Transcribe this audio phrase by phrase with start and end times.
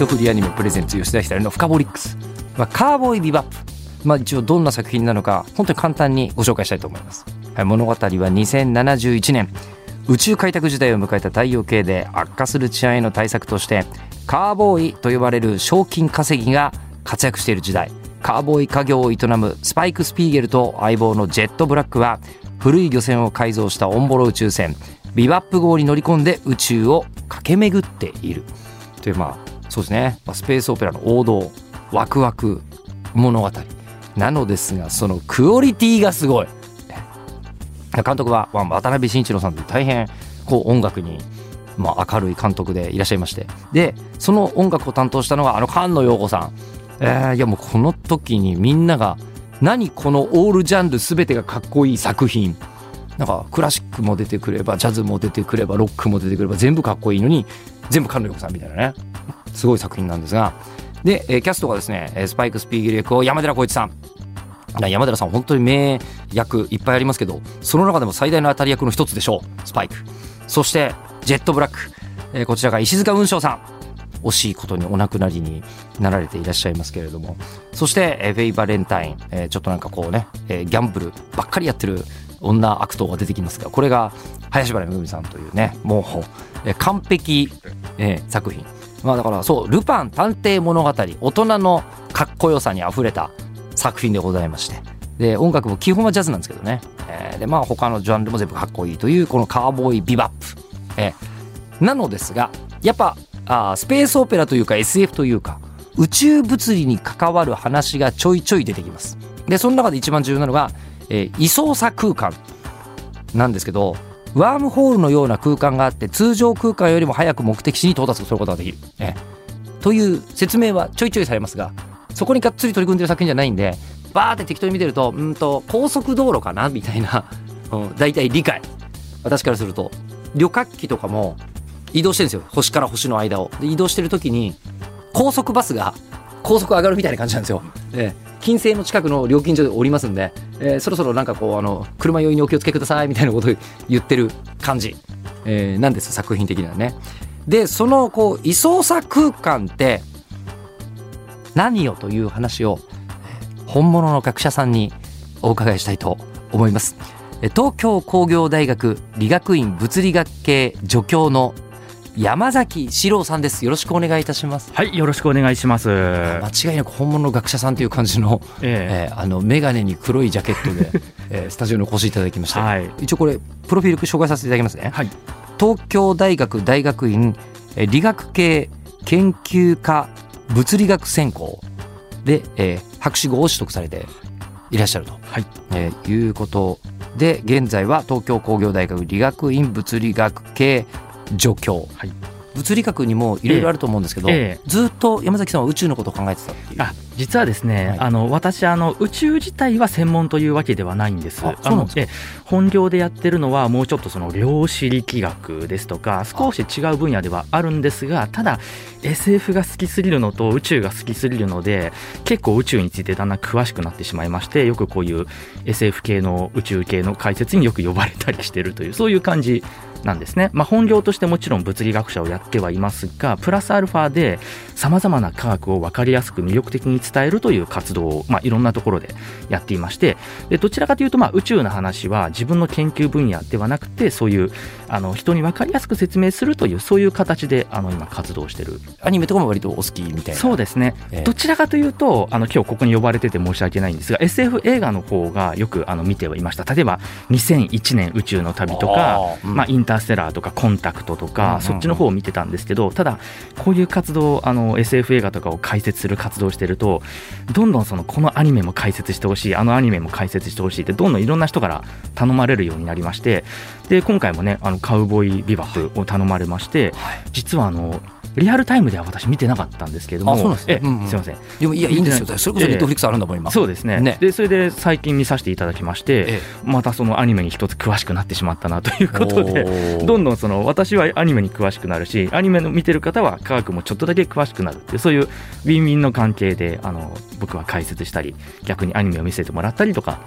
[0.00, 2.16] トフリアニメプレゼンツ吉田久典の深掘りックス、
[2.56, 3.56] まあ、カーボーイビバップ
[4.08, 9.50] まあ、一応どんな作品なのか本当に簡単にご紹介したいと思います、はい、物語は2071年。
[10.08, 13.84] 宇宙開拓時代を迎えた太陽系で悪化する治安への対策として
[14.26, 16.72] カーボーイと呼ばれる賞金稼ぎが
[17.04, 17.92] 活躍している時代。
[18.22, 22.20] カーボーイ家業を営むスパイク・スピーゲルと相棒のジェット・ブラックは
[22.58, 24.74] 古い漁船を改造したオンボロ宇宙船
[25.14, 28.44] ビバップ号に乗り込んで宇宙を駆け巡っている。
[29.02, 30.18] というまあそうですね。
[30.26, 31.50] まあスペースオペラの王道
[31.92, 32.60] ワクワク
[33.14, 33.50] 物語。
[34.16, 36.46] なのですがそのクオリティがすごい。
[38.04, 40.08] 監督は渡辺慎一郎さんという大変
[40.44, 41.18] こう音楽に
[41.80, 43.46] まあ、明るい監督でいらっしゃいまして。
[43.72, 46.52] でその音楽を担当したのがあの菅野陽子さん、
[47.00, 49.16] えー、いやもうこの時にみんなが
[49.62, 52.56] 何このオールジャンル全てがかっこいい作品。
[53.16, 57.44] なんかクラシックも出てくればジャズも出てくればロックも出てくれば全部かっこいいのに
[57.90, 58.94] 全部菅野陽子さんみたいなね。
[59.54, 60.52] すごい作品なんですが。
[61.04, 63.92] で、えー、キャストがですねスパイク・スピーゲル役を山寺宏一さん。
[64.88, 65.98] 山寺さん本当に名
[66.32, 69.94] 役いっぱいありますけどその中でも最大の当たり役の一つでしょうスパイク。
[70.46, 71.78] そしてジェットブラック、
[72.32, 73.80] えー、こちらが石塚雲翔さん。
[74.22, 75.62] 惜しいことにお亡くなりに
[75.98, 77.36] なられていらっしゃいますけれども。
[77.72, 82.04] そして、え、フェイ・バレンタイン、えー、ちょっとなんかこうね、えー、ギャンブルばっかりやってる
[82.40, 84.12] 女悪党が出てきますがこれが
[84.50, 86.02] 林原めぐみさんというねもう、
[86.68, 87.50] えー、完璧、
[87.96, 88.64] えー、作品。
[89.02, 93.30] まあだからそうルパン探偵物語大人のかっこよさにあふれた
[93.74, 94.80] 作品でございまして。
[95.18, 100.62] で音楽も基本はジャズなんですけどね、えー、でまあ他のジャンルも全部かっこいいというこのカーボーイビバップ。
[100.96, 101.14] え
[101.80, 102.50] なのですが
[102.82, 103.16] やっぱ
[103.46, 105.60] あスペースオペラというか SF というか
[105.96, 109.18] 宇宙物理に関わる話がちょいちょい出てきます。
[109.46, 110.70] でその中で一番重要なのが、
[111.10, 112.32] えー、位相差空間
[113.34, 113.96] なんですけど
[114.34, 119.14] ワームホールのような空間があって通常空間よりも早く目的地に到達することができる、え
[119.80, 121.72] という説明はちょいちょいされますが
[122.14, 123.74] そこにがっつり取り組んでる作品じゃないんで
[124.12, 127.24] バーって適当に見てるとうんと高速道路かなみたいな、
[127.72, 128.60] うん、大体理解。
[129.22, 129.90] 私からすると。
[130.34, 131.36] 旅客機とかも
[131.92, 132.42] 移動してるんですよ。
[132.48, 133.50] 星から星の間を。
[133.60, 134.54] 移動してる時に
[135.12, 135.94] 高速バスが
[136.42, 137.62] 高速上がるみたいな感じなんですよ。
[137.92, 143.54] で金星の近くの料金所で降りますんで、えー、そろそろなんかこうあの車酔いにお気をつけくださいみたいなことを
[143.88, 144.30] 言ってる
[144.62, 144.96] 感じ、
[145.44, 146.94] えー、なんです作品的にはね。
[147.46, 150.02] でそのこう位相差空間って
[151.54, 152.78] 何よという話を
[153.66, 154.92] 本物の学者さんに
[155.42, 156.16] お伺いしたいと
[156.52, 156.96] 思います。
[157.54, 161.54] 東京工業大学理学院物理学系助教の
[162.20, 163.64] 山崎史郎さんです。
[163.64, 164.70] よろしくお願いいたします。
[164.74, 165.88] はいよろしくお願いします。
[165.88, 171.00] 間違いなく本物の学者さんという感じの、えー、えー、あの眼鏡に黒いジャケットで、
[171.30, 175.08] えー、スタジオにお越しいただきまして、はい、一応これプロフィール紹介させていただきますね、はい、
[175.58, 177.34] 東京大学大学院
[177.76, 178.68] 理学系
[179.06, 180.10] 研究科
[180.50, 181.62] 物理学専攻
[182.26, 184.04] で、えー、博士号を取得されて
[184.70, 185.46] いらっしゃると、はい。
[185.72, 186.80] えー、いうこと
[187.16, 190.84] で現在は東京工業大学理学院物理学系
[191.38, 192.12] 助教、はい、
[192.54, 196.82] 物理学にもいろいろあると思うんですけど、ええ、ずっと山崎さんは宇宙のことを考えてたっていう。
[196.82, 201.44] あ実はですね、はい、あの私あの宇宙自体は専門というわけではないんです。
[201.44, 202.08] あのえ
[202.44, 208.58] 本業でやってるのはもうちょっとその量子力学ですとか少し違う分野ではあるんですがただ
[209.02, 211.92] SF が好きすぎるのと宇宙が好きすぎるので
[212.24, 215.26] 結構宇宙についてだんだん詳しくなってしまいましてよくこういう
[215.66, 219.62] SF 系の宇宙系の解説によく呼ばれたりしてるというそういう感じ
[220.04, 224.38] なんですね、まあ、本業としてもちろん物理学者をやってはいますがプラスアルファで
[224.74, 229.14] 様々な科学を分かりやすく魅力的に伝えるという活動を、まあ、いろんなところで
[229.48, 230.16] やっていまして
[230.48, 234.50] でどちらかというと、まあ、宇宙の話は自分の研究分野ではなくてそういう
[234.90, 238.80] あの人に分かりやすく説明するというそういう形であの今活動してる。
[239.00, 240.40] アニメとかも割とお好きみたいな。
[240.40, 246.64] そうですね、えー、どちらかというとあの今日ここに呼ばれてて申し訳ないんですが SF 映画の方がよくあの見てはいました。
[246.74, 246.98] 例えば
[247.30, 253.18] 2001年宇宙の旅とか、うん、まあ、インターステラーとかコンタクトとか、そっちの方を見てたんですけどただ
[253.58, 257.02] こういう活動あの SF 映画とかを解説する活動をしてると
[257.52, 261.84] どんどんそのこのアニメも解説してほしいあのアニメも解説してほしいってどんどんいろんな人から
[262.14, 263.44] 頼まれるようになりまして
[263.90, 266.94] で今回もねあのカウボーイビバップを頼まれまして
[267.32, 268.00] 実はあの
[268.36, 270.80] リアルタイムでは私見てなかったんですけれどもあそうなんですね。
[270.82, 271.08] えうんうん。
[271.08, 271.36] すいません。
[271.58, 272.26] でもいやいいんですよ。
[272.38, 273.50] それこそネットフリックスあるんだもん今。
[273.50, 274.00] そうですね。
[274.00, 274.18] ね。
[274.20, 276.40] でそれで最近見させていただきまして、ええ。
[276.62, 290.20] またそのアニメに一つ詳しくなってしまったなということでどんどんその私はアニメに詳しくなるしアニメの見てる方は科学もちょっとだけ詳しくなるっていうそういうウィンウィンの関係であの僕は解説したり逆にアニメを見せてもらったりとか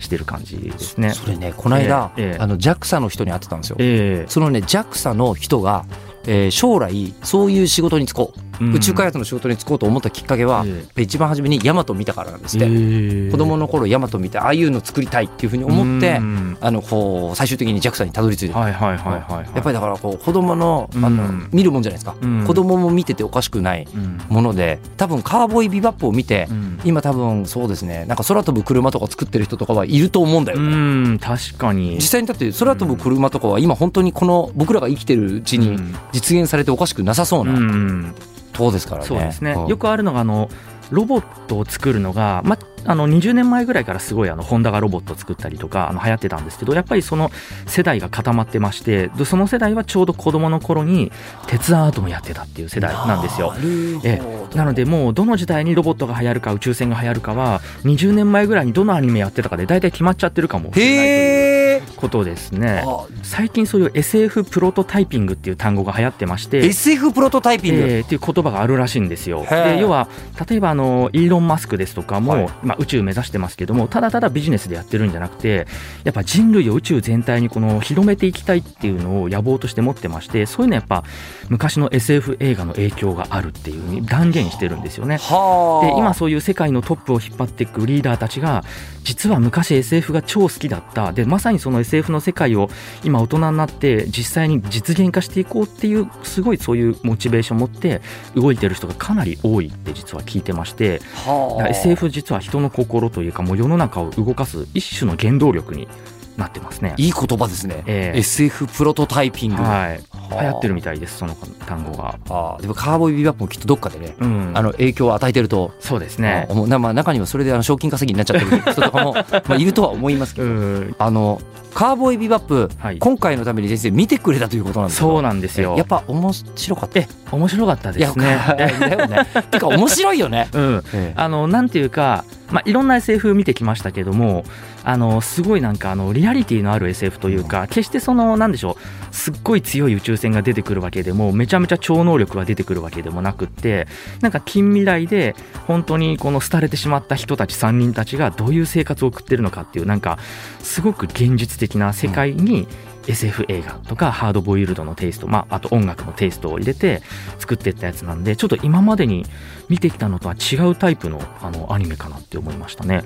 [0.00, 1.10] してる感じですね。
[1.10, 2.38] それねこの間、ええええ。
[2.40, 5.84] あの JAXA の人に会ってたんですよ、えそのね JAXA の人が、
[6.26, 10.64] えー将来そういう仕事に就こう、うん宇宙開発の仕事に就こうと思ったきっかけは、
[10.96, 16.50] え一番初めにヤマト見たからなんですって、え子供の頃ヤマト見てああいうの作りたいっていうふうに思って、うん。
[16.60, 22.44] あのこう最終的に JAXA にたどり着いて、はいはいはいはいはいやっぱりだからこう子供のあの、うん見るもんじゃないですか、うん。
[22.46, 24.20] 子供も見てておかしくないうん。
[24.28, 26.80] もので多分カーボーイビバップを見て、うん。
[26.84, 31.96] 今多分そうですねなんか空飛ぶ車とか作ってる人とかはいると思うんだよ、うん確かに。
[31.96, 35.94] 実際にだって空飛ぶ車とかは今本当にこの僕らが生きてるうちにうん。
[36.12, 38.14] 実現されておかしくなさそううなん
[38.52, 39.06] とこですからね。
[39.06, 40.50] そうですね、んよくあるのがあの
[40.90, 47.30] ロボットを作るのが、ま、あの20年前ぐらいからすごいあのホンダがロボットを作ったりとかあの流行ってたんですけどやっぱりその
[47.66, 51.12] 世代が固まってましてでその世代はちょうど子供の頃に
[51.46, 53.58] 鉄アートもやってたっていう世代なんですよな。
[53.60, 61.69] るほどえなのでもうどの時代にロボットが流行るか宇宙船が流行るかは20年前ぐらいにどのアニメやってたかで大体決まっちゃってるかもしれないという。
[61.96, 62.82] ことですね。
[62.86, 67.80] あ最近そういう SF プロトタイピングっていう単語が流行ってまして、SF プロトタイピング？
[67.82, 69.46] えーっていう言葉があるらしいんですよ。
[69.48, 70.08] で要は
[70.48, 75.66] 例えばあのイーロン・マスクですとかも、はいまあ、宇宙目指してますけどもただただビジネスでやってるんじゃなくて
[76.04, 81.04] やっぱ人類を宇宙全体にこの広めていきたいっていうのを野望として持ってましてそういうのはやっぱ
[81.48, 85.18] 昔の SF 映画の影響があるっていうふうに断言してるんですよね。
[85.18, 85.86] はあ。
[85.86, 88.64] で今そういう世界のトップを引っ張っていくリーダーたちが
[89.04, 92.68] 実は昔 SF が超好きだったでまさにその SF の世界を
[93.04, 98.00] 今大人になって実際に実現化していこうっていうすごいそういうモチベーションを持って
[98.34, 101.00] 動いてる人がかなり多いって実は聞いてまして。
[101.26, 101.68] はあ。
[101.68, 105.88] SF 実は人の心というかもう世の中を動かす一種の原動力に
[106.36, 106.94] なってますね。
[106.96, 107.82] いい言葉ですね。
[107.86, 109.62] ええ SF プロトタイピング。
[109.62, 110.00] はい、
[110.30, 111.34] 流はあ行ってるみたいですその
[111.66, 112.18] 単語が。
[112.28, 115.72] ああでもカーボーイビバップもきっとどっかでね、うん、あの影響を与えてると。
[115.80, 116.48] そうですね
[116.78, 119.14] まあ中にはそれであの賞金稼ぎになっちゃってる人とかも
[119.48, 121.40] まあいるとは思いますけうど、んあの
[121.74, 125.76] カーボーイビバップ、はい今回のために先生見てくれたということなんですそうなんですよ。
[125.76, 128.26] やっぱ面白かったえ面白かったですね。
[128.26, 131.12] ね てか面白いよね、うん、ええ。
[131.16, 134.44] あのなんていうか、まあ、いろんな SF 見てきましたけども
[134.84, 138.76] あのすごいなんかあのリアリティのある SF というか決してそのなんでしょ
[139.12, 143.86] うすっごい強い宇宙船が出てくるわけでもめちゃめちゃ超能力が出てくるわけでもなくって
[144.20, 145.34] なんか近未来で
[145.66, 150.18] 本当にこの廃れてしまった人たち3人たちがどういう生活を送ってるのかっていうなんか
[150.60, 152.66] すごく現実的な世界に、
[153.10, 157.02] SF 映画とかハードボイルドのテイスト、まあ、あと音楽のテイストを入れて
[157.38, 159.24] 作っていったやつなんでちょっと今までに
[159.68, 163.02] 見てきたのとは違うタイプのあのアニメかなって思いましたね。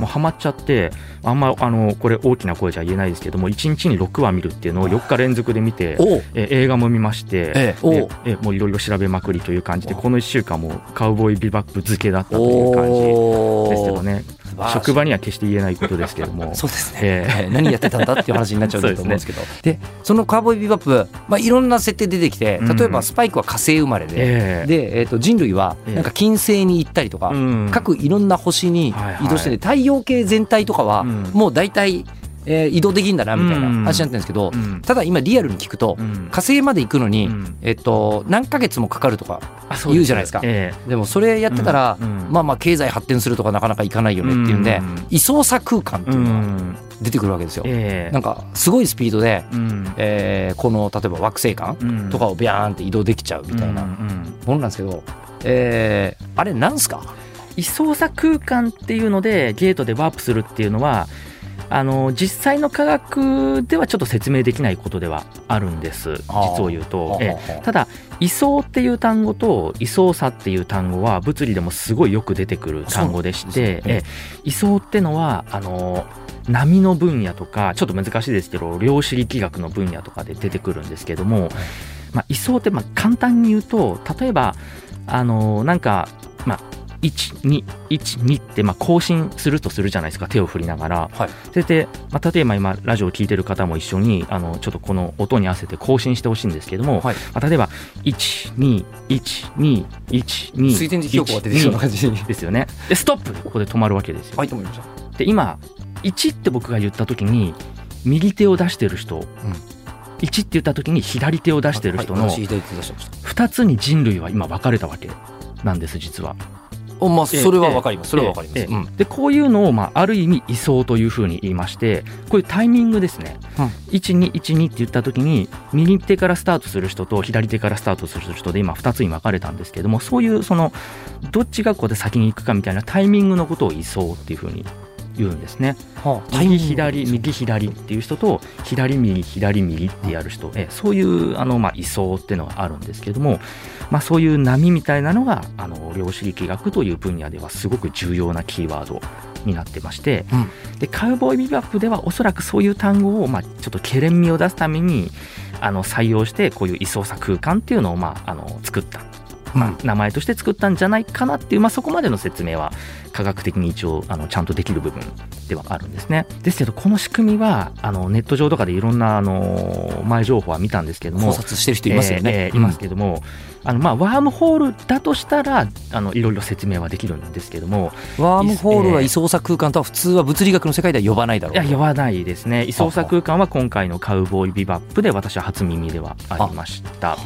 [0.02, 0.90] うハマっちゃって
[1.22, 5.98] あんまあのこれ大きな声じゃ言えないですけども1日に6話見るっていうのを4日連続で見て
[6.34, 14.24] え映画も見まして、えもういろいろ調べまくりという感じでこの1週間もカウボーイビバップ漬けだったという感じおですけどね
[14.72, 16.54] 職場には決して言えないことですけども。
[16.56, 17.42] そうですね、ええ。
[17.44, 19.42] ええ何やってたんだっていう話になっちゃうと思うんですけど。
[19.62, 24.66] でそのカーボーイビバップ、まあ、いろんな設定出てきて例えばスパイクは火星生まれで、ええ。
[24.66, 25.94] で、えー、と人類はええ。
[25.96, 27.68] なんか金星に行ったりとか、うん。
[27.70, 31.30] 各いろんな星に移動してて、太陽系全体とかはうん。
[31.32, 32.04] もう大体、
[32.46, 33.74] えー移動できるんだなみたいなうん。
[33.74, 34.80] 話になってるんですけど、うん。
[34.80, 36.28] ただ今リアルに聞くと、うん。
[36.30, 37.56] 火星まで行くのに、うん。
[37.62, 40.40] えっと何ヶ月もかかるとかあそう言うじゃないですか。
[40.44, 41.98] えでもそれやってたら、
[42.30, 45.06] まあまあ経済発展するとかなかなかいかないよねっていうんで、うん。
[45.10, 46.76] 位相差空間ってえいうのがん。
[47.02, 47.64] 出てくるわけですよ。
[47.66, 48.12] ええ。
[48.12, 49.92] なんかすごいスピードで、うん。
[49.96, 52.10] えーこの例えば惑星間うん。
[52.10, 55.02] とかをビャーンって移動できちゃうみたいなものなんですけど、
[55.44, 57.02] えーあれなんすか？
[57.56, 61.06] 位相差空間っていうのでゲートでワープするっていうのは
[61.68, 66.14] あの実際の科学ではちょっと説明できないことではあるんです。
[66.28, 67.06] 実を言うと。
[67.06, 67.18] は。
[67.18, 67.88] あえただ
[68.20, 74.02] 位相っていう単語と位相差っていう単語は物理でもすごいよく出てくる単語でしてでえ
[74.44, 76.06] 位相ってのはあの
[76.48, 81.48] 波の分野とかちょっと難しいですけど量子力学の分野とかで出てくるんですけども、
[82.12, 84.54] まあ、位相ってまあ簡単に言うと例えば
[85.06, 86.08] あのなんか、
[86.46, 86.60] まあ、
[87.10, 91.10] 1212ってまあ更新するとするじゃないですか手を振りながら。
[91.12, 91.30] はい。
[91.50, 97.16] それで、まあ、例えば今ラジオを聞いてる方も一緒にあのちょっとこの音に合わせて更新してほしいんですけども、はい。
[97.32, 97.68] まあ、例えば
[98.04, 102.16] 121212水天寺記憶が出てきそうな感じに。
[102.24, 102.66] ですよね。
[102.88, 105.18] でストップでここで止まるわけですよ、はいと思いました。
[105.18, 105.58] で今
[106.02, 107.54] 1って僕が言った時に
[108.04, 113.16] 右手を出してる人、1って言った時に左手を出してる人のはい私左手出してました。
[113.44, 115.10] 2つに人類は今分かれたわけ
[115.64, 116.36] なんです実は。
[117.00, 118.10] おまあそれはわかります。
[118.10, 118.96] それはわかります、ええうん。
[118.96, 123.66] でこういうのを、まあ、ある意味位相というふうに言いましてこういうタイミングですね、うん。
[123.66, 130.72] 1212って言った時に右手からスタートする人と左手からスタートする人で今2つに分かれたんですけどもそういうその
[131.32, 134.64] どっちがここで先に行くかみたいなタイミングのことを位相っていうふうに
[135.16, 135.76] 言うんですね。
[135.96, 143.40] はあ右左右左っていう人と左右左右ってやる人、えそういうあの、まあ、位相っていうのがあるんですけれども、
[143.90, 149.00] まあ、そういう波みたいなのがあの量子力学という分野ではすごく重要なキーワード
[149.44, 155.10] になってまして、うんでカウボーイビバップではおそらくそういう単語を、まあ、ちょっとけれん味を出すために
[155.60, 159.00] あの採用してこういう位相差空間っていうのを、まあ、あの作った。
[159.54, 162.72] まあ、名前として作ったんじゃないかなっていう、まあ、そこまでの説明は
[163.16, 165.02] 科学的に一応あのちゃんとできる部分
[165.48, 166.26] ではあるんですね。
[166.42, 173.22] ですけどこの仕組みはあのネット上とかでいろんなあの前情報は見たんですけども考察してる人いますよね、えーえーいますけども、
[173.64, 182.64] あのまあワームホールだとしたらあのいろいろ説明はできるんですけどもうんワームホールは位相差空間とは普通は物理学の世界では呼ばないだろういや呼ばないですね。
[182.64, 187.16] 位相差空間は今回のカウボーイビバップで私は初耳ではありました。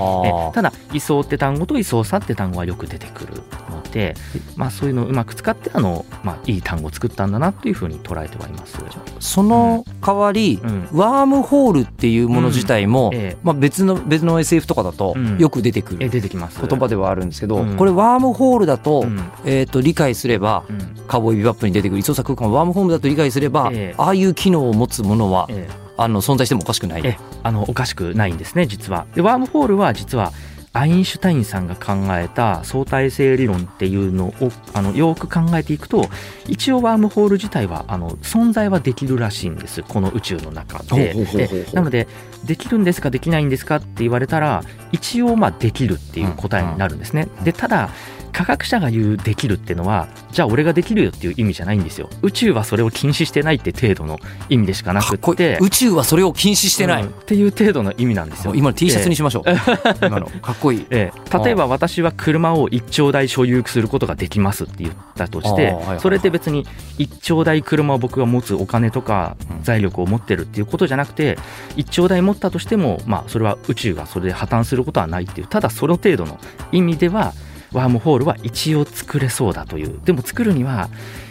[0.52, 3.42] ただ位相って単語と位相差って単語はよく出てくる
[3.90, 4.14] ので、
[4.56, 8.78] まあ、そういうのをうまく使ってあの、まあ、いい単語を作ったんだなというふうに捉えてはいます。
[9.18, 10.88] その代わり、うん。
[10.92, 13.38] ワームホールっていうもの自体も、ええ。
[13.42, 15.38] まあ、別の別の SF とかだとうん。
[15.38, 16.64] よく出てくえる出てきます。
[16.64, 17.76] 言葉ではあるんですけど、うん。
[17.76, 19.18] これワームホールだと,、うん。
[19.44, 20.78] えー、と理解すればうん。
[21.06, 21.99] カウボーイビバップに出てくる。
[21.99, 23.94] 位相差空間をワームホールだと理解すれば、ええ。
[23.99, 25.80] ああいう機能を持つものは、ええ。
[25.97, 27.02] あの存在してもおかしくない。
[27.04, 27.18] え。
[27.42, 29.06] あのおかしくないんですね実は。
[29.14, 30.32] でワームホールは実は
[30.72, 36.08] アインシュタインさんが考えた相対性理論っていうのをあのよく考えていくと
[36.46, 41.14] 一応ワームホール自体はあの存在はできるらしいんですこの宇宙の中で。
[41.14, 42.06] でなので
[42.44, 44.62] できるんですかできないんですかって言われたら
[44.92, 47.28] 一応まあできるっていう答えになるんですね。
[47.42, 47.90] でただ
[48.32, 52.08] 科学者が言うできるっていうのはじゃあ俺ができるよっていう意味じゃないんですよ。
[52.22, 54.18] 宇宙はそれを禁止してないって程度の
[54.49, 55.58] 意味でしかなくて。
[55.60, 57.08] 宇宙はそれを禁止してない、うん。
[57.08, 58.54] っていう程度の意味なんですよ。
[58.54, 59.50] 今の T シャツにしましょう、
[60.06, 60.26] 今の。
[60.26, 60.87] かっこいい。
[60.90, 66.66] ええ、例えば私は車を1兆台所有することができますって言ったとしてそれって別に
[66.99, 69.62] 1兆台車を僕が持つお金とかうん。
[69.62, 71.38] 財力を持ってるっていうことじゃなくて
[71.76, 75.46] 1兆台持ったとしてもまあそれは宇宙がそれで破綻することはないっていう。
[75.46, 76.38] ただその程度の
[76.72, 77.34] 意味では
[77.72, 80.00] ワームホールは一応作れそうだという。
[80.04, 80.88] でも作るには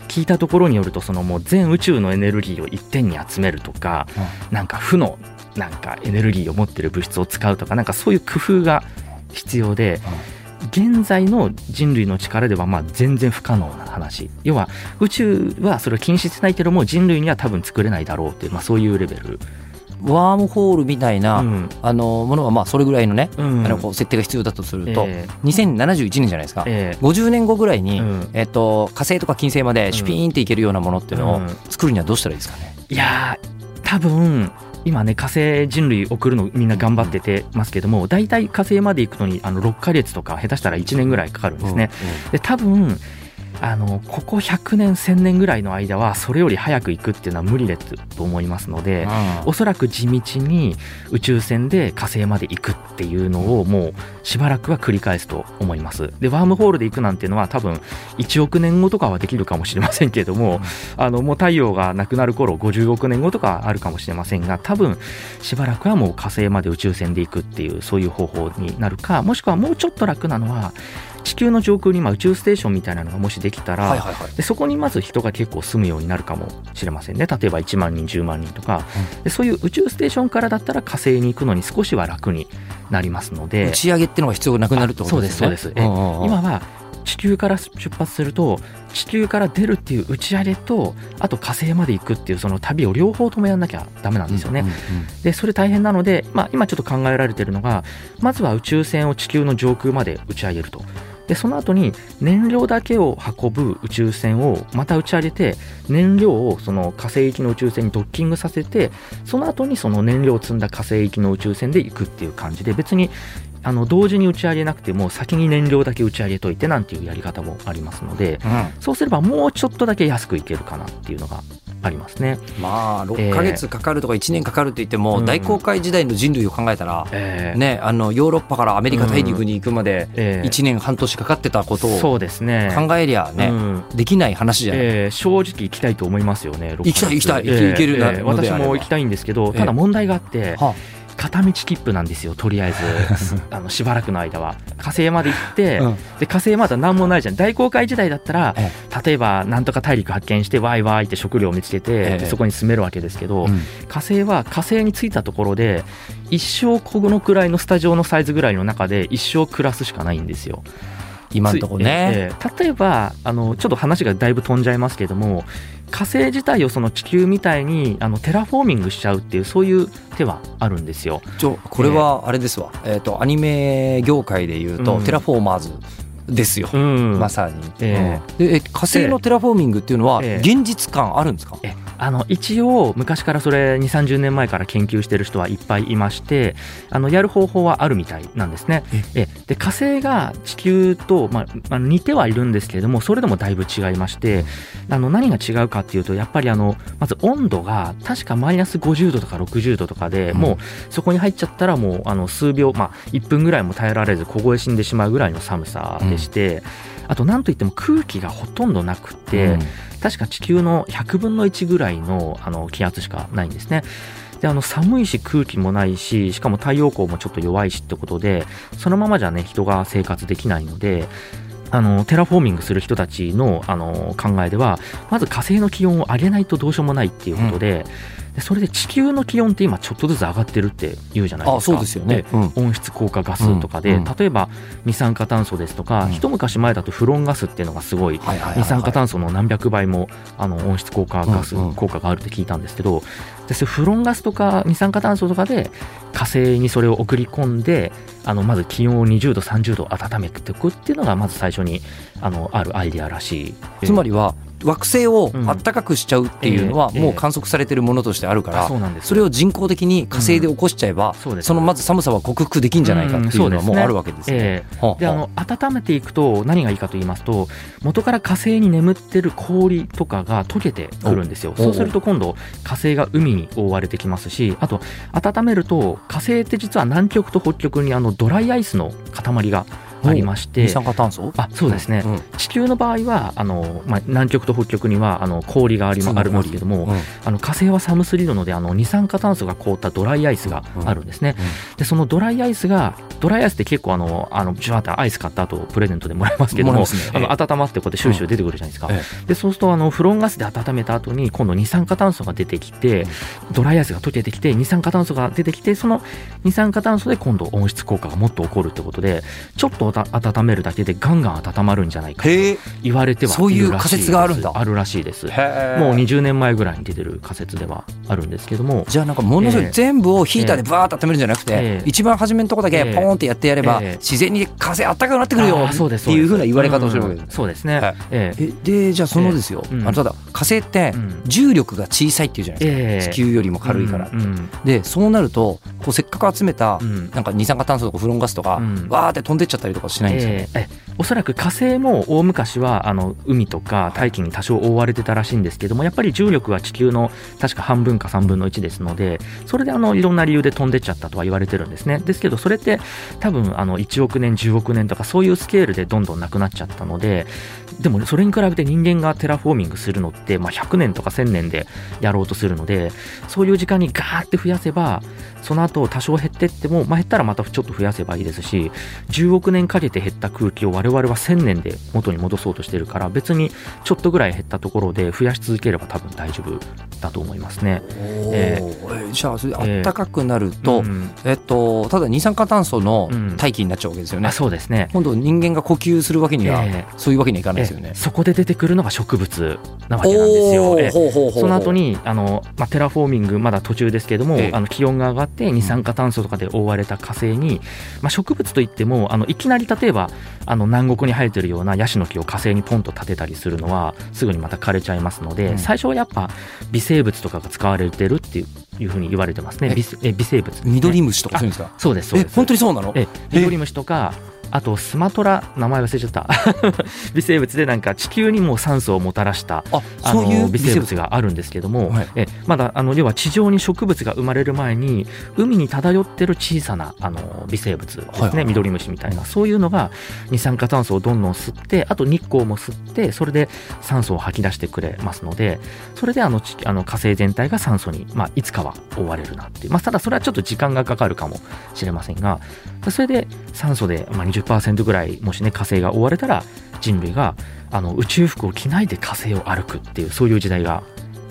[0.08, 4.08] 聞いたところによるとそのもう全宇宙のエネルギーを一点に集めるとか
[4.52, 5.20] なんか負の
[5.56, 8.84] なんかエネルギーを持ってる物質を使うとかなんかそういう工夫が
[9.32, 10.00] 必要で、
[10.72, 14.30] 現在の人類の力ではまあ全然不可能な話。
[14.44, 14.68] 要は
[15.00, 19.40] 宇宙はそれを禁止してないけども人類には多分作れないだろうっていう、まあ、そういうレベル、
[20.04, 21.70] ワームホールみたいな、うん。
[21.82, 23.66] あのものはまあそれぐらいのね、うん。
[23.66, 27.06] あのこう設定が必要だとすると、え2071年じゃないですか、ええ。
[27.06, 28.30] 50年後ぐらいに、うん。
[28.34, 31.50] えっと、火星とか金星までシュピーンっていけるようなものっていうのをうん。
[31.70, 33.50] 作るにはどうしたらいいですかね、いやー
[33.84, 34.52] 多分
[34.86, 41.90] 今ね火星人類送るのみんな頑張っててますけども大体火星まで行くのにあの6ヶ月とか下手したら1年ぐらいかかるんですね。
[42.32, 42.98] で多分
[43.62, 49.08] あのここ100年1000年ぐらいの間はそれより早く行くっていうのは無理だと思いますので、
[49.46, 50.76] おそらく地道に
[51.12, 56.12] 宇宙船で火星まで行くっていうのをもうしばらくは繰り返すと思います。
[56.20, 57.74] でワームホールで行くなんていうのは多分
[58.18, 60.62] 1億年後とかはできるかもしれませんけれども、
[60.98, 64.98] あのもう太陽がなくなる頃50億年後とかあるかもしれませんが多分
[65.42, 70.74] しばらくはもう火星まで宇宙船で行くっていうそういう方法になるかもしくはもうちょっと楽なのは
[71.24, 74.36] 地球の上空にまあ宇宙ステーションみたいなのがもしできたら、はいはいはい。
[74.36, 78.86] でそこにまず人が結構住むようになるかもしれませんね例えば1万人10万人とか、
[79.24, 82.48] でそういう宇宙ステーションからだったら火星に行くのに少しは楽に
[82.90, 85.38] なりますので打ち上げっていうのが必要なくなるってことですね？
[85.40, 85.82] そうですそうです。
[85.82, 86.26] えんうんうん。
[86.26, 86.62] 今は
[87.06, 88.60] 地球から出発すると
[88.94, 94.60] 地球から出るっていう打ち上げとあと火星まで行くっていうその旅を両方ともやんなきゃダメなんですよね。
[94.60, 94.74] うんうん
[95.24, 97.84] でそれ大変なので、まあ、今ちょっと考えられているのが
[98.20, 100.84] まずは宇宙船を地球の上空まで打ち上げると。
[101.30, 105.56] でその後に燃料だけを運ぶ宇宙船をまた打ち上げて
[105.88, 108.92] 燃料をその火星行きの宇宙船にドッキングさせて
[109.26, 113.12] その後にその燃料を積んだ火星行きの宇宙船で行くっていう感じで別に
[113.62, 118.40] あの同時に打ち上げなくても先に燃料だけ打ち上げといてなんていうやり方もありますので
[118.80, 121.44] そうすればもうちょっとだけ安くいけるかなっていうのが
[121.82, 122.38] ありますね。
[122.60, 125.26] まあ6か月かかるとか1年かかるって言っても、うん。
[125.26, 127.58] 大航海時代の人類を考えたら、えー。
[127.58, 130.50] ね、あのヨーロッパからアメリカ大陸に行くまでえー。
[130.50, 132.74] 1年半年かかってたことをそうですね。
[132.76, 133.84] 考えりゃね、うん。
[133.96, 136.76] できない話じゃない、えー正直行きたいと思いますよね。
[136.78, 140.76] 行きたい行きたいえー行けるな私も行きたいんですけど、ただ問題があって、は
[141.20, 142.78] 片道切符なんですよとりあえず。
[143.52, 144.56] あのしばらくの間は。
[144.78, 145.96] 火星まで行って、うん。
[146.18, 147.36] で火星まだ何もないじゃん。
[147.36, 148.72] 大航海時代だったらえ
[149.06, 153.62] 例えばなんとか大陸発見してワイワイって食料を見つけて、えそこに住めるわけですけど、うん。
[153.90, 155.84] 火星は火星に着いたところで
[156.30, 160.64] 一生このくらいのスタジオのサイズぐらいの中で一生暮らすしかないんですよ。
[161.32, 165.44] 今のところね、ええ例えばあのちょっと話がだいぶ飛んじゃいますけども
[165.90, 171.22] 火星自体をその地球みたいにあのテラフォーミングしちゃうっていうそういう手はあるんですよ。
[171.38, 175.04] ちょこれはあれですわ、えっ、とアニメ業界でいうと、うん。
[175.04, 175.72] テラフォーマーズ
[176.28, 177.20] ですよ、うん。
[177.20, 178.38] まさに、えうん。
[178.38, 180.54] でえ火星のテラフォーミングっていうのはええ。
[180.54, 186.56] 現実感あるんですか、えあの一応昔からそれ2 3 0年前から研究してる人はいっぱいいまして
[186.90, 188.84] あのやる方法はあるみたいなんですね。
[189.16, 194.46] えで火星が地球と、まあまあ、似てはいるんですけれどもそれでもだいぶ違いまして
[194.90, 200.40] あの何が違うかっていうとやっぱりあのまず温度が確かマイナス50度とか60度とかで、うん。
[200.40, 200.58] もう
[200.90, 206.64] そこに入っちゃったらもうあの数秒、まあ、1分ぐらいも耐えられず凍え死んでしまうぐらいの寒さでして、
[207.10, 209.60] あとなんといっても空気がほとんどなくて、うん
[210.00, 213.84] 確か地球の100分の1ぐらいのあの気圧しかないんですね。
[214.40, 218.46] であの寒いし空気もないししかも太陽光もちょっと弱いしってことで
[218.78, 221.10] そのままじゃね人が生活できないので
[221.72, 227.86] あのテラフォーミングする人たちのあの考えではまず火星の気温を上げないとどうしようもないっていうことで,、
[228.36, 231.74] でそれで地球の気温って今ちょっとずつ上がってるって言うじゃないですか。
[231.74, 232.54] あそうですよね、うん。
[232.56, 233.96] 温室効果ガスとかで、うん。
[233.98, 234.16] うん。
[234.18, 234.50] 例えば
[234.86, 238.20] 二酸化炭素ですとか、うん一昔前だとフロンガスっていうのがすごい。
[238.56, 241.74] 二酸化炭素の何百倍もあの温室効果ガスうんうん。
[241.76, 243.04] 効果があるって聞いたんですけど、
[243.50, 245.72] でそれフロンガスとか二酸化炭素とかで
[246.14, 247.92] 火星にそれを送り込んで
[248.24, 251.82] あのまず気温を20度30度温めていくっていうのがまず最初に
[252.22, 253.56] あのあるアイデアらしい。
[253.84, 258.70] つまりは惑星を暖かくしちゃうっていうのはもう観測されてるものとしてあるから、あ
[259.02, 264.64] それを人工的に火星で起こしちゃえば、そのまず寒さは克服できんじゃないかっていうのはもうあるわけですね。
[265.00, 267.48] であの温めていくと何がいいかと言いますと
[267.82, 271.54] 元から火星に眠ってる氷とかが溶けてくるんですよ。
[271.58, 279.66] おそうすると今度火星が海に覆われてきますしあと温めると火星って実は南極と北極にあのドライアイスの塊が
[280.04, 280.64] ありまして。
[280.64, 281.34] 二酸化炭素？
[281.38, 282.22] あそうですね、うん。
[282.38, 287.00] 地球の場合はあの、まあ、南極と北極にはあの氷がありあるんですけども、うん。
[287.26, 291.36] あの火星は寒すぎるのであの二酸化炭素が凍ったドライアイスがあるんですね、
[291.78, 296.86] でそのドライアイスがドライアイスって結構あのあのジュワーってアイス買った後プレゼントでもらえますけども、ね。
[297.14, 303.08] あの温まってこうやってシューシュー出てくるじゃないですか、えでそうするとあのフロンガスで温めた後に今度二酸化炭素が出てきて
[303.52, 306.02] ドライアイスが溶けてきて二酸化炭素が出てきてその
[306.44, 309.24] 二酸化炭素で今度温室効果がもっと起こるってことで
[309.58, 312.30] ちょっと温めるだけでガンガン温まるんじゃないかと
[312.84, 314.02] 言われてはいそういうるらしいです。
[314.02, 314.52] 仮説があるんだ。
[314.54, 315.26] あるらしいです。
[315.26, 318.86] もう20年前ぐらいに出てる仮説ではあるんですけども。
[318.88, 319.72] じゃあなんかものすごいええ。
[319.72, 321.84] 全部をヒーターでバーッと温めるんじゃなくて、ええ。
[321.86, 323.98] 一番初めのとこだけええポーンってやってやれば、ええ。
[323.98, 327.24] 自然に風あったかくなってくるよあーそうですっていうふうな言われ方をしてるわけです。
[327.24, 327.96] うんそうですね、はい。
[328.12, 331.22] えええでじゃあそのですよ、あのただ火星ってうん。
[331.26, 333.14] 重力が小さいっていうじゃないですか、ええ。
[333.14, 334.10] 地球よりも軽いから、
[334.66, 337.10] でそうなるとこうせっかく集めたうん。
[337.12, 338.88] なんか二酸化炭素とかフロンガスとか、うん。
[338.90, 352.00] わーって飛んでっちゃったりとかしないんですよね、ええええおそらく火星も大昔はあの海とか大気に多少覆われてたらしいんですけどもやっぱり重力は地球の確か半分か3分の1ですのでそれであのいろんな理由で飛んでっちゃったとは言われてるんですね。
[352.00, 352.82] ですけどそれって
[353.22, 357.26] 多分あの1億年10億年とかそういうスケールでどんどんなくなっちゃったので
[357.80, 361.66] でもそれに比べて人間がテラフォーミングするのって、まあ、100年とか1000年で
[362.02, 362.92] やろうとするので
[363.30, 365.02] そういう時間にガーって増やせば
[365.42, 368.70] その後多少減ってっても、まあ、減ったらまたちょっと増やせばいいですし
[369.12, 373.52] 10億年かけて減った空気を我々は1000年で元に戻そうとしてるから別に
[373.86, 376.60] ちょっとぐらい減ったところで増やし続ければ多分大丈夫
[377.00, 377.82] だと思いますね。
[378.32, 384.90] ええじゃあそれで暖かくなると、うんえっとただ二酸化炭素のうん大気になっちゃうわけですよね、あそうですね。
[384.92, 387.96] 今度人間が呼吸するわけには、えそういうわけにはいかないえですよねえ。
[387.96, 390.80] そこで出てくるのが植物なわけなんですよ。
[390.80, 397.62] ええほうほうほうほうその後にあの、まあ、テラフォーミングまだ途中ですけれども、ええあの気温が上がって二酸化炭素とかで覆われた火星に、
[398.02, 400.10] まあ、植物といってもあのいきなり例えば
[400.46, 405.58] あの南国に生えてるようなヤシの木を火星にポンと立てたりするのはすぐにまた枯れちゃいますので、うん。
[405.58, 406.30] 最初はやっぱ
[406.72, 409.70] 微生物とかが使われてるっていうふうに言われてますね。
[409.72, 410.56] え微え微生物？
[410.56, 412.32] ね、緑虫とかそうですか、そうですそうです。
[412.34, 412.94] え本当にそうなの？
[412.96, 414.14] え緑虫とか
[414.52, 416.28] あとスマトラ名前忘れちゃった。
[417.14, 422.08] 微生物でなんか地球にも酸素をもたらしたああそういうの微生物があるんですけども、はい。
[422.16, 425.08] えまだあの要は地上に植物が生まれる前に
[425.38, 429.92] 海に漂ってる小さなあの微生物ですね、ミドリムシみたいなそういうのが
[430.30, 433.50] 二酸化炭素をどんどん吸ってあと日光も吸ってそれで
[433.82, 435.60] 酸素を吐き出してくれますので
[435.96, 441.40] それであの地あの火星全体が酸素に、まあ、いつかは覆われるなっていう、まあ、ただそれはちょっと時間がかかるかも
[441.74, 442.40] しれませんが
[442.90, 446.44] それで酸素で、まあ、20% 10%ぐらいもしね火星が覆われたら
[446.82, 447.36] 人類が
[447.72, 450.84] あの宇宙服を着ないで火星を歩くっていうそういう時代が、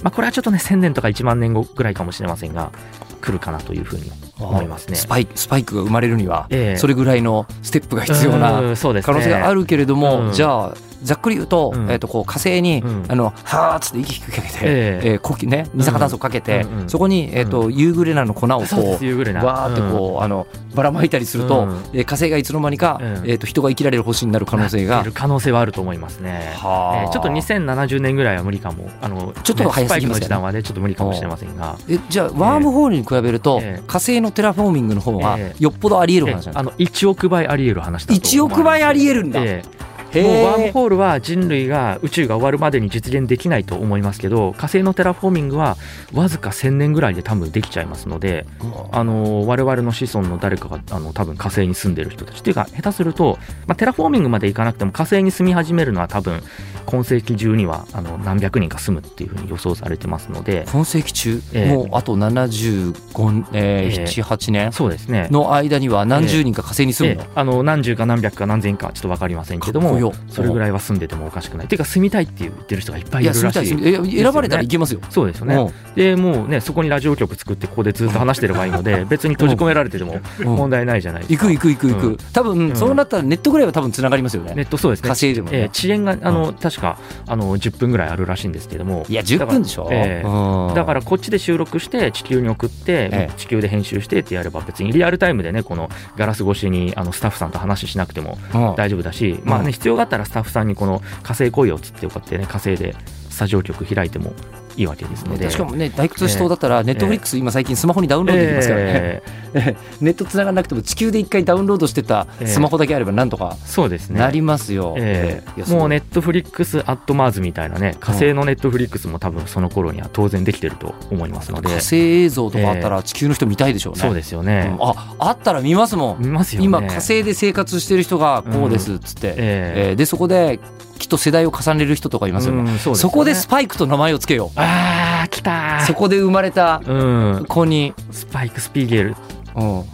[0.03, 2.73] まあ、これはちょっとね1000年とか1万年後ぐらいかもしれませんが
[3.21, 4.97] 来るかなというふうに思いますね。
[4.97, 6.77] スパイクスパイクが生まれるには、ええ。
[6.77, 8.61] それぐらいのステップが必要な
[9.03, 10.33] 可能性があるけれども、うん。
[10.33, 11.91] じゃあざっくり言うと,、うん。
[11.91, 13.05] えー、とこう火星に、うん。
[13.09, 15.11] あのはーっつって息吹きかけて、ええ。
[15.13, 19.45] えー呼吸ね二酸化炭素をかけて、そこに、えーとユーグレナの粉をこそうう夕暮れな。
[19.45, 21.77] わーってこう、あのばらまいたりすると、うん。
[21.93, 23.07] えー火星がいつの間にか、うん。
[23.07, 25.05] えー、と人が生きられる星になる可能性が。
[25.15, 26.53] 可能性はあると思いますね。
[26.57, 29.89] はあえーちょっと2070年ぐらいは無理かも、あのちょっとね早すぎますよね。
[29.89, 33.83] スパイクの時代はね、ちょっと無理かもしれませんが、えじゃあワームホールに比べると、ええ。
[33.87, 38.37] 火星のテラフォーミングの方がえよっぽどあり得るえ話なんですあの1億倍あり得る話だと思います。
[38.37, 39.41] 1億倍あり得るんだ。
[39.41, 45.77] えへーえもうワームホールは人類が宇宙が終わるまでに実現できないと思いますけど火星のテラフォーミングは
[46.15, 48.47] わずか1000年ぐらいで多分できちゃいますので
[48.93, 52.39] あの我々の子孫の誰かがあの多分火星に住んでる人たち。
[52.39, 56.41] っていうか下手すると、まあ、テラフォーミングまでいかなくても火星に住み始めるのは多分
[56.87, 60.65] 今世紀中にはあの何百人か住むっていうふうに予想されてますので。
[60.73, 61.75] 今世紀中、ええ。
[61.75, 64.05] もうあと75、えーええ。
[64.07, 64.73] 78年？
[64.73, 65.29] そうですね。
[65.31, 67.31] の間には何十人か火星に住むの、ええ。
[67.35, 71.67] あの何十か何百か何千かちょっと分かりませんけどもよそれぐらいは住んでてもおかしくない。
[71.67, 73.75] っていうか住みたいって言ってる人がいっぱいいるらしい。
[73.75, 75.01] いいいや選ばれたら行けますよ。
[75.11, 75.73] そうですよね。
[75.95, 80.57] でもうねそこにラジオ局作ってここでずっと話してればいいので 別に閉じ込められててもうん。
[80.57, 81.49] 問題ないじゃないですか。
[81.49, 82.17] 行く行く行く行く、うん。
[82.33, 82.77] 多分、うん。
[82.77, 84.55] そうなったらネットぐらいは多分つながりますよね。
[84.55, 85.09] ネットそうですね。
[85.09, 85.59] 火星でもね。
[85.59, 89.05] ええ遅延があの、確かあの10分ぐらいあるらしいんですけども。
[89.09, 90.27] いや10分でしょ、ええ。
[90.27, 90.75] うん。
[90.75, 93.31] だからこっちで収録して地球に送って、ええ。
[93.37, 98.75] 地球で編集してってやれば別にリアルタイムでねこのガラス越しにあのスタッフさんと話しなくてもうん。
[98.77, 99.67] 大丈夫だし、まあうん。
[99.67, 102.45] ね、必要があったらスタッフさんにこの火星来いよっつってこうやってね。
[102.45, 102.95] 火星で
[103.31, 104.35] スタジオ局開いても。
[104.79, 105.51] いいわけですので。
[105.51, 109.23] しかもね退屈しちまったらネットフリックス今最近スマホにダウンロードできますからね、え
[109.55, 109.77] え。
[110.01, 114.21] ネットつながらなくても地球で一回ダウンロードしてたスマホだけあればなんとかそうですね。
[114.21, 115.51] なりますよ、ええ。
[115.57, 115.81] いやすごい。
[115.81, 124.89] もう Netflix at Mars みたいなね火星のネットフリックスも多分その頃には当然できてると思いますので、火星映像とかあったら地球の人見たいでしょうね、そうですよね、うん。
[124.89, 126.23] ああったら見ますもん。
[126.23, 126.67] 見ますよね。
[126.67, 129.89] 今火星で生活してる人がこうですっつって、ええ。
[129.91, 130.61] えーでそこで
[130.99, 132.97] きっと世代を重ねる人とかいますよね、うんそね。
[132.97, 137.47] そこでスパイクと名前をつけよあー来たそこで生まれたうん。
[137.47, 139.17] 子に、スパイク・スピーゲル。
[139.55, 139.85] うん、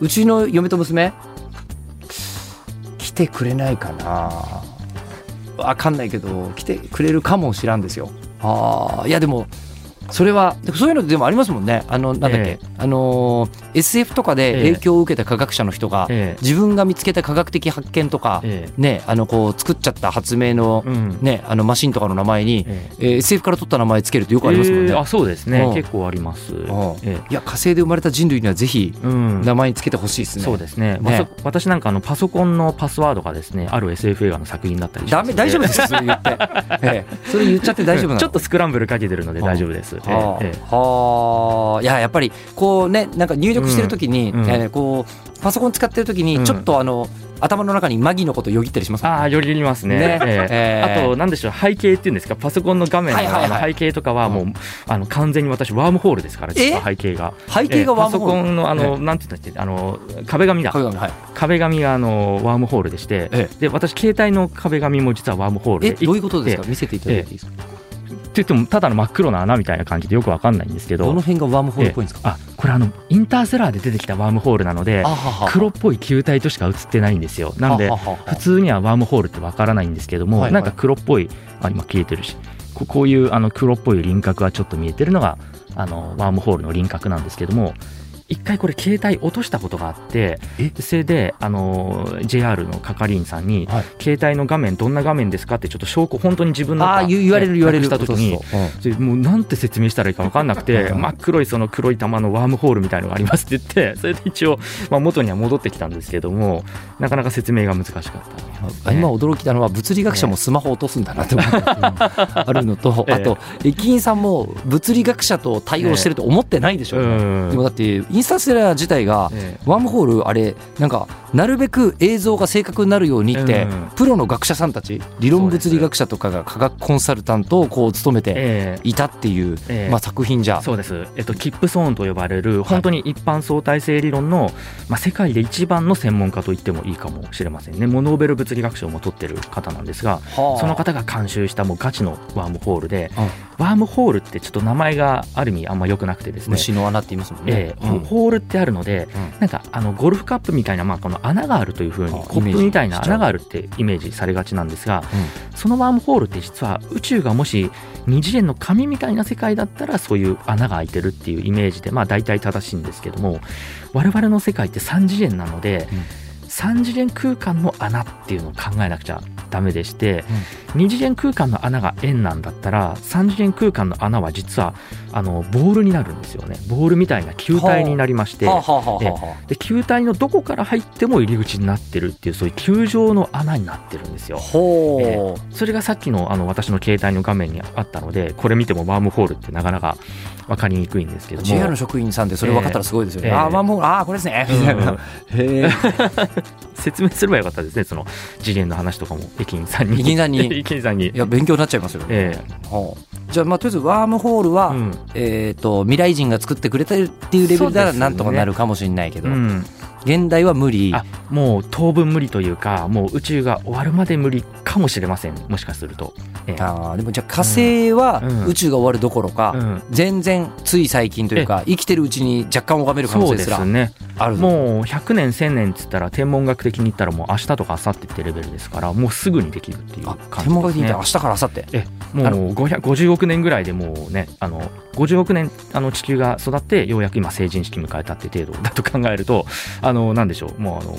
[0.00, 1.12] うちの嫁と娘？
[2.98, 4.32] 来てくれないかな。
[5.56, 8.10] わかんないけど来てくれるかもしらんですよ。
[8.40, 9.46] ああいやでも
[10.10, 11.84] それはそういうのでもありますもんね。
[11.88, 16.42] あのなんだっけ、えあのー SF とかで影響を受けた科学者の人が、ええ。
[16.42, 21.18] 自分が見つけた科学的発見とか、えねあのこう作っちゃった発明のえうん。
[21.20, 23.04] ねあのマシンとかの名前に、ええ。
[23.06, 25.74] ー SF から取った名前つけるってよくありますもんね、えーあそうですね、うん。
[25.74, 26.66] 結構あります、ん。
[27.02, 29.42] えいや火星で生まれた人類にはぜひえうん。
[29.42, 30.98] 名前につけてほしいですね、そうですね。
[31.02, 31.28] ね。
[31.44, 36.30] 私なんかあのパソコンのパスワードがですねある SF 映画の作品だったりしますダメ大丈夫ですよそれ言って、
[36.82, 37.30] ええ。
[37.30, 38.20] それ言っちゃって大丈夫なの。
[38.20, 40.44] ちょっとスクランブルかけてるので大丈夫です、ええはあ。
[40.44, 40.58] ええ。
[40.70, 41.82] はあ。
[41.82, 44.70] いややっぱりこうねなんか入力してる時に、うん。
[44.70, 46.44] こうパソコン使ってる時にうん。
[46.44, 49.98] ちょっとあの、頭の中にマギのことよぎったりしますもんああよりりますね。
[49.98, 50.18] ね。
[50.22, 50.48] ええ。
[50.50, 51.02] ええ。
[51.04, 52.34] あとなんでしょう背景っていうんですか？
[52.34, 53.44] パソコンの画面のはいはいはい。
[53.44, 54.46] あの背景とかはもう、
[54.88, 57.34] あの完全に私ワームホールですから実は背景が。
[57.48, 59.58] 背景がワームホール、ええパソコンのあの、なんて言ったっけ？
[59.60, 60.72] あの壁紙だ。
[60.72, 61.12] 壁紙はい。
[61.34, 65.96] 壁紙があのワームホールでして、えで私携帯の壁紙も実はワームホールで。
[66.00, 66.62] えどういうことですか？
[66.64, 67.52] え見せていただいていいですか、
[68.42, 71.06] って言ってもただの真っ黒な穴みたいな感じでよくわかんないんですけど。
[71.06, 75.04] どの辺がワームホールっぽいんですか、あこれあのインターセラーで出てきたワームホールなので
[75.48, 77.54] 黒っぽい球体としか映ってないんですよ。
[77.58, 77.90] なので
[78.26, 80.52] 普通にはワームホールってわからないんですけども、はいはい。
[80.52, 82.36] なんか黒っぽいあ今消えてるし。
[82.74, 85.38] ここういうあの黒っぽい輪郭がちょっと見えてるのが
[85.76, 87.72] あのワームホールの輪郭なんですけども
[88.28, 90.40] 一回これ携帯落としたことがあって
[90.80, 93.84] それであの JR の係員さんに、はい。
[94.02, 98.42] 携帯の画面どんな画面ですかってちょっと証拠本当に自分のああ言言われる言われるした時にそう
[98.82, 98.92] そう。
[98.92, 101.00] でもうなんて説明したらいいか分かんなくてうん。
[101.00, 104.58] 真っ黒いその黒い玉のワームホールみたいのがありますって言って それで一応、
[104.90, 106.64] まあ、元には戻ってきたんですけども
[106.98, 108.02] なかなか説明が難しかっ
[108.82, 113.14] た、あ今驚きたのは物理学者もスマホ落とすんだなって思ったあるのと、 ええ。
[113.14, 117.50] あと駅員さんも物理学者と対応してると思ってないでしょうね、うん。
[117.50, 123.90] でもだってインスタステラー自体がえワームホールあれなんかなるべく映像が正確になるようにって、うん。
[123.94, 128.88] プロの学者さんたち理論物理学者とかが科学コンサルタントをこう務めてええ。
[128.88, 129.90] いたっていう、ええ。
[129.90, 130.62] まあ、作品じゃ。
[130.62, 134.50] そうです、えっと、キップソーンと呼ばれる本当に一般相対性理論の、
[134.88, 137.86] まあ、世界で一番の専門家と言ってもいいかもしれませんね。
[137.86, 140.60] もうノーベル物理学賞も取ってる方なんですがはあ。
[140.60, 143.24] その方が監修したもうガチのワームホールで、うん。
[143.58, 146.52] ワームホールってちょっと名前がある意味あんま良くなくてですね。
[146.52, 147.52] 虫の穴って言いますもんね。
[147.52, 147.88] え、え。
[147.88, 149.40] うんホールってあるので、うん。
[149.40, 155.02] なんかあのゴルフカップみたいな、まあ、この穴があるというふうにあコップみたいな穴があるってイメージされがちなんですが、
[155.54, 157.70] そのワームホールって実は宇宙がもし
[158.06, 163.40] 二次元の紙みたいな世界だったらそういう穴が開いてるっていうイメージでまあ大体正しいんですけども
[163.92, 165.88] 我々の世界って3次元なので、
[166.56, 170.24] 3次元空間の穴っていうのを考えなくちゃダメでして、
[170.68, 174.74] 2次元空間の穴が円なんだったら3次元空間の穴は実は
[175.12, 176.56] あのボールになるんですよね。
[176.70, 178.46] ボールみたいな球体になりまして、
[179.48, 184.38] で球体のどこから入っても入り口になってるっていうそういう球状の穴になってるんですよ。
[185.50, 189.98] それがさっきのあの私の携帯の画面にあったのでこれ見てもワームホールってなかなか
[190.48, 191.46] 分かりにくいんですけども。
[191.46, 193.34] JR の職員さんでそれ分かったらすごいですよね、ええ。
[193.34, 194.46] ああまあもうああこれですね。
[194.48, 194.98] みたいな、うん。
[194.98, 194.98] へ
[195.62, 195.70] え。
[196.74, 197.84] 説明すればよかったですね。
[197.84, 198.06] その
[198.38, 200.00] 次元の話とかも駅員さんに。
[200.00, 200.58] 駅員さんに。
[200.58, 201.08] 駅員さんに。
[201.10, 202.02] いや勉強になっちゃいますよ。
[202.02, 202.38] ね、え。
[202.70, 204.92] はあじゃあまあとりあえずワームホールは、うん。
[205.14, 209.64] えー、と未来人が作ってくれてるっていうレベルならなんとかなるかもしれないけど、うん
[210.06, 210.92] 現代は無理。
[210.94, 215.34] あもう当分無理というかもう宇宙が終わるまで無理かもしれません。
[215.48, 216.14] もしかすると、
[216.46, 216.62] ええ。
[216.62, 218.46] あーでもじゃあ火星はうん。
[218.46, 219.82] 宇宙が終わるどころか、うん。
[219.90, 223.92] 全然つい最近というか生きてるうちに若干拝める可能性すすね。
[224.18, 224.42] あるぞ。
[224.42, 230.44] もう100年1000年っつったら天文学的に言ったらもう明日とか明後日ってレベルですからもうすぐにできるっていうあ感じですね。
[230.44, 231.64] 天文学で言って明日から明後日？
[231.72, 239.46] えもう500 50億年ぐらいでもうねあの50億年あの地球が育ってようやく今成人式迎えたって程度だと考えると
[239.82, 240.60] あのなんでしょう。
[240.60, 240.94] もうあの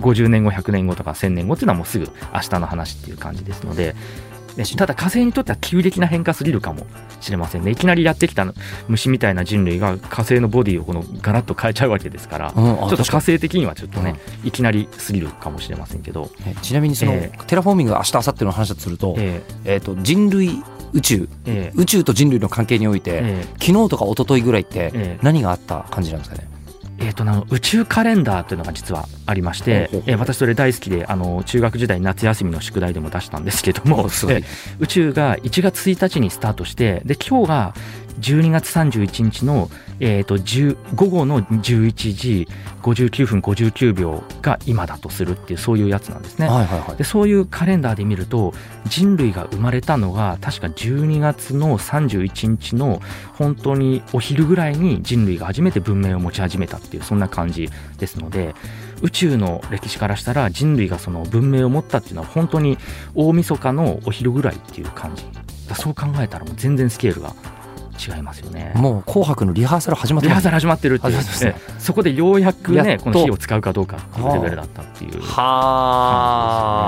[0.00, 3.94] 50年後100年後とか1000年後っていうのはもうすぐ明日の話っていう感じですので
[4.56, 6.86] でただ火星にとっては急激な変化すぎるかも
[7.20, 7.70] しれませんね。
[7.70, 8.46] いきなりやってきた
[8.88, 21.28] 虫みたいな人類が火星のボディをこのガラッと変えちゃうわけですから、うんあちょっと火星的にはちょっとね、いきなりすぎるかもしれませんけど、ちなみにその、えテラフォーミングが明日明後日の話だとすると,、ええー、と人類宇宙。
[21.46, 26.48] ええ宇宙と人類の関係において、え昨日とか一昨日ぐらいってええ何があった感じなんですかね、
[26.98, 34.06] えーとな宇宙カレンダーというのが実はありましてえー私それ大好きであの中学時代夏休みの宿題でも出したんですけども
[34.78, 37.74] 宇宙が1月1日にスタートしてで今日が
[38.20, 39.70] 12月31日の、
[40.00, 42.48] えー、と10午後の11時
[42.82, 46.48] 59分59秒が今だとするっていうそういうやつなんですね。
[46.48, 48.52] はいはいはいでそういうカレンダーで見ると
[48.86, 53.00] 人類が生まれたのが確か12月の31日の
[53.34, 58.54] 本当にお昼ぐらいに人類が初めて文明を持ち始めたっていうそんな感じですので
[59.02, 62.78] 宇宙の歴史からしたら人類がその文明を持ったっていうのは本当に
[63.14, 65.24] 大晦日のお昼ぐらいっていう感じ
[65.68, 67.34] だそう考えたらもう全然スケールが
[67.98, 68.72] 違いますよね。
[68.74, 71.14] もう紅白のリハーサル始まってリハーサル始まってるってね。
[71.44, 75.20] えそこでようやくねこの火を使うかどうかっていうレベルだったっていう。
[75.22, 76.78] は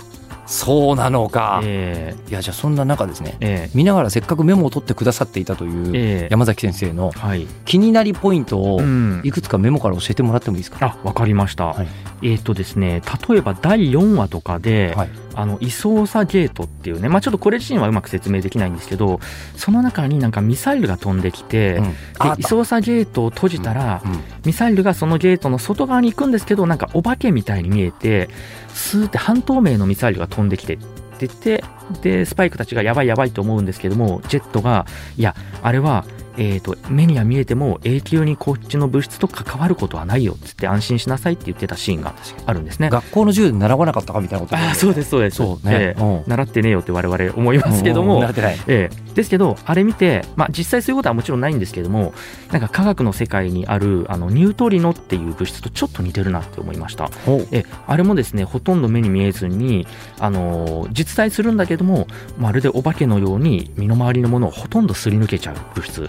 [0.00, 0.04] あ
[0.46, 3.38] そうなのか、えいやじゃあそんな中ですね。
[3.40, 3.70] ええ。
[3.74, 6.28] 見ながらせっかくメモを取ってくださっていたというええ。
[6.30, 9.22] 山崎先生のはい、気になりポイントをうん。
[9.24, 11.68] いくつかメモから教えてもらってもいいですか、あ、わかりました。
[11.68, 11.88] はい。
[12.22, 19.20] えっ、とですね、例えば第4話とかで、はいあの、位相差ゲートっていうね、まあちょっとこれ自身はうまく説明できないんですけど、
[19.56, 21.84] その中になんかミサイルが飛んできて、うん。
[21.84, 22.48] で、位た。
[22.48, 24.20] 相差ゲートを閉じたら、うん。
[24.44, 28.28] ミサイルがそのゲートの外側に行くんですけど、なんかお化けみたいに見えて、
[28.68, 30.78] スーって半透明のミサイルが飛んできてっ
[31.18, 31.64] て言って、
[32.02, 36.04] で、スパイクたちがやばいやばいと思うんですけども、ジェットが、いや、あれは、
[36.36, 42.14] えー、と目には見えても永久にこっちの物質と関わることはないよっつって安心しなさいって言ってたシーンが
[42.46, 42.90] あるんですね。
[42.90, 45.36] 学校の授業で習わなかったかみたいなことああそうですそうです。
[45.36, 45.74] そうね。
[45.74, 46.22] ええ。
[46.26, 48.16] 習ってねえよって我々思いますけども。
[48.16, 52.14] うん習ってないええ、ですけどあれ見て、まあ、実際そういうことはもちろんないんですけども
[52.50, 57.10] なんか科学の世界にあるあのニュートリノっていう物質とちょっと似てるなって思いました。
[57.50, 59.86] えあれもですねほとんど目に見えずに、
[60.18, 62.06] あのー実在するんだけども
[62.38, 66.08] まるでお化けのように身の回りのものをほとんどすり抜けちゃう物質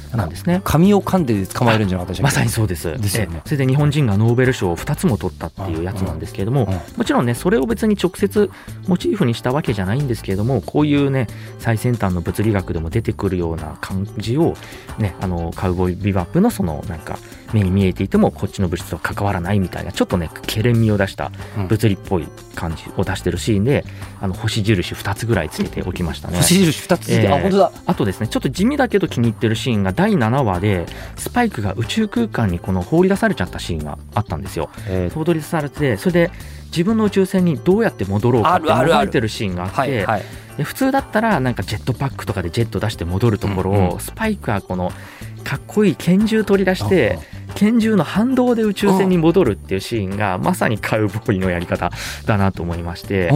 [0.15, 0.61] なんですね。
[0.63, 2.99] 紙を噛んで捕まえるんじゃなかったまさにそうです。
[2.99, 3.37] ですよね。
[3.37, 6.97] えそれで日本人がノーベル賞を2つも取ったっていうやつなんですけれども、うん。
[6.97, 8.49] もちろんねそれを別に直接
[8.87, 11.27] モチーフにしたわけじゃないんですけれどもこういうね
[11.59, 14.55] 最先端の物理学でも出てくるような感じを
[14.97, 17.17] ねあのカウボーイビバップのそのなんか
[17.53, 21.67] 目に見えていてもこっちの物質とは関わらないみたいなちょっとねけれんみを出したうん。
[21.67, 23.85] 物理っぽい感じを出してるシーンで
[24.19, 26.37] あの星印2つぐらいつけておきましたね。
[26.37, 27.27] 星印2つついて、ええ。
[27.29, 27.71] あ本当だ。
[27.85, 34.71] あとですねちょっと地味だけど気に入ってるシーンが第7話でスパイクが宇宙空間にこの放り出されちゃったシーンがあったんですよ。
[35.13, 36.31] 放り出されてそれで
[36.65, 40.07] 自分の宇宙船にどうやって戻ろうかってもがいてるシーンがあって。
[40.57, 44.91] で普通だったらなんかジェットパックとかでジェット出して戻るところを、スパイクはこの
[45.43, 47.19] かっこいい拳銃取り出して
[47.55, 51.91] 拳銃の反動で宇宙船に戻るっていうシーンがまさにカウボーイのやり方
[52.25, 53.31] だなと思いまして。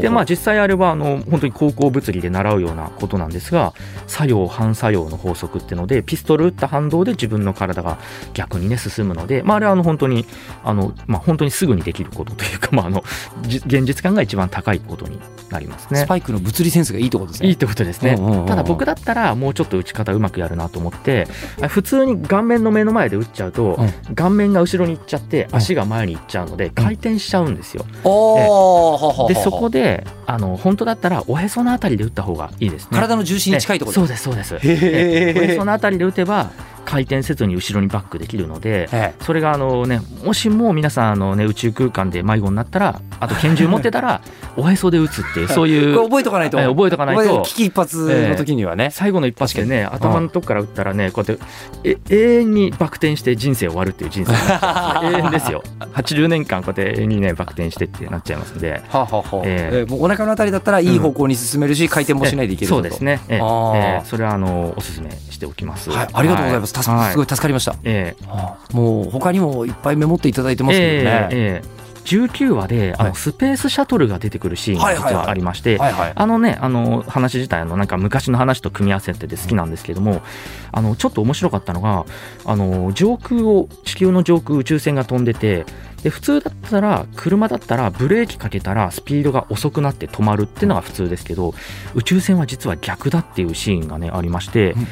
[0.00, 3.72] でまあ実際あれはあの本当に高校物理で習うようなことなんですが
[4.06, 7.98] 作用反作用の法則っていうのでピストル撃った反動で自分の体が
[8.32, 10.26] 逆にね進むので、まあ、あれはあの本当に
[10.62, 13.04] あの、まあ、本当にすぐにできることというか、まあ、あの
[13.44, 16.00] 現実感が一番高いことになりますね。
[16.00, 17.48] スパイクの物理センスがいいってことですね。
[17.48, 21.26] いいってことですね、ただ僕だったらもうちょっと打ち方うまくやるなと思って
[21.68, 23.78] 普通に顔面の目の前で打っちゃうと、
[24.08, 27.84] うん、顔面が後ろに行っちゃって足が前に行っちゃうので回転しちゃうんですよ。
[27.84, 32.88] うん、でそこであの本当だったらおへそのあたりで打った方がいいですね。
[32.92, 34.54] 体の重心に近いところそうですそうです。
[34.56, 36.50] おへそのあたりで打てば
[36.84, 38.88] 回転せずに後ろにバックできるので、
[39.20, 44.20] それがあの、ね、もしも皆さんあの、ね、宇宙空間で迷子になったらあと拳銃持ってたら
[44.56, 47.42] おへそで撃つっていうそういう 覚えとかないと、覚えとかないと。
[47.42, 51.44] 危機一髪の時にはね、最後の一発でね頭のとこから撃ったらねこうやって
[51.84, 54.32] え永遠にバク転して人生終わるっていう人生。
[55.06, 55.62] 永遠ですよ。
[55.94, 59.24] 80年間こうやって永遠にねバク転してってなっちゃいますんで、はあは。
[59.32, 59.84] あえ。
[59.86, 80.22] ー、もうお腹のあたりだったらいい方向に進めるし、回転もしないでいけるそうですね、えー、えー、それはあのおすすめしておきます、はい、ありがとうございます、はい、すごい助かりました、えー、もう他にもいっぱいメモっていただいてますけどね、えーえー19話であのスペースシャトルが出てくるシーンが実はありまして、あのね、あの話自体のなんか昔の話と組み合わせてて好きなんですけども、
[80.70, 82.04] あのちょっと面白かったのが、
[82.44, 85.64] あの上空を、地球の上空宇宙船が飛んでて、
[86.02, 91.54] で普通だったら、車だったらブレーキかけたらスピードが遅くなって止まるっていうのが普通ですけど、
[91.94, 94.86] 宇宙船は実は逆だっていうシーンがね、ありまして、うん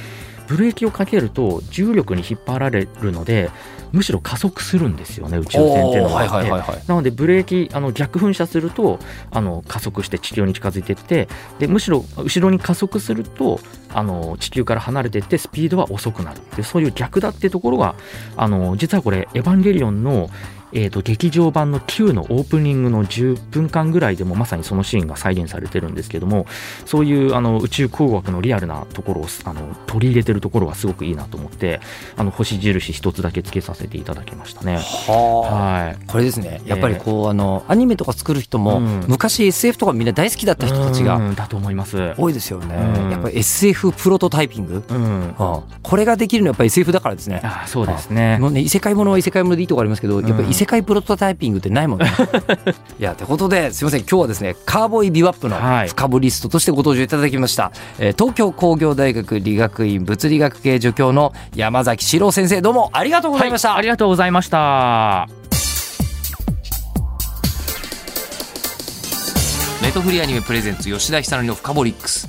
[0.52, 3.50] ブレーキをかけると重力に引っ張られるので
[3.90, 6.14] むしろ加速するんですよね宇宙船っていうのは。
[6.16, 8.98] はいはいはいなのでブレーキあの逆噴射すると
[9.30, 13.60] あの加速して地球に近づいていってでむしろ後ろに加速すると
[13.94, 17.94] あの地球から離れていってスピードは遅くなるでそういう逆だってところが
[18.36, 20.28] あの実はこれ「エヴァンゲリオン」の
[20.74, 26.46] えーと、劇場版の Q のオープニングの10分間ぐらいでもまさにそのシーンが再現されてるんですけども
[26.86, 31.80] そういうあの宇宙工学のリアルなところをあの取り入れてるところはすごくいいなと思って
[32.16, 34.76] あの星印一つだけつけさせていただきましたね。
[34.76, 42.14] はい、これですねやっぱりこう、えー、あのアニメとか作る人も、うん、昔 SF とかみんな大好きだった人たちがだと思います。
[42.16, 45.34] 多いですよね、うん、やっぱり SF プロトタイピング、うん、
[45.82, 47.40] これができるのはやっぱり SF だからですね。
[47.42, 48.38] あそうですね。
[48.38, 52.06] もうね異世界ものは異世界ものでいいとこありますけど、やっぱり異世界プロトタイピングってないもんね。
[53.00, 55.56] いやということですみません今日はですねカーボーイビワップの
[55.88, 65.28] 深掘リストとしてご登場いただきました、はい、えー、東京工業大学理学院物理学系助教の山崎史郎先生どうもありがとうございました、はい、ありがとうございました。
[69.82, 72.28] ネットフリーアニメプレゼンツ吉田久典の深掘リックス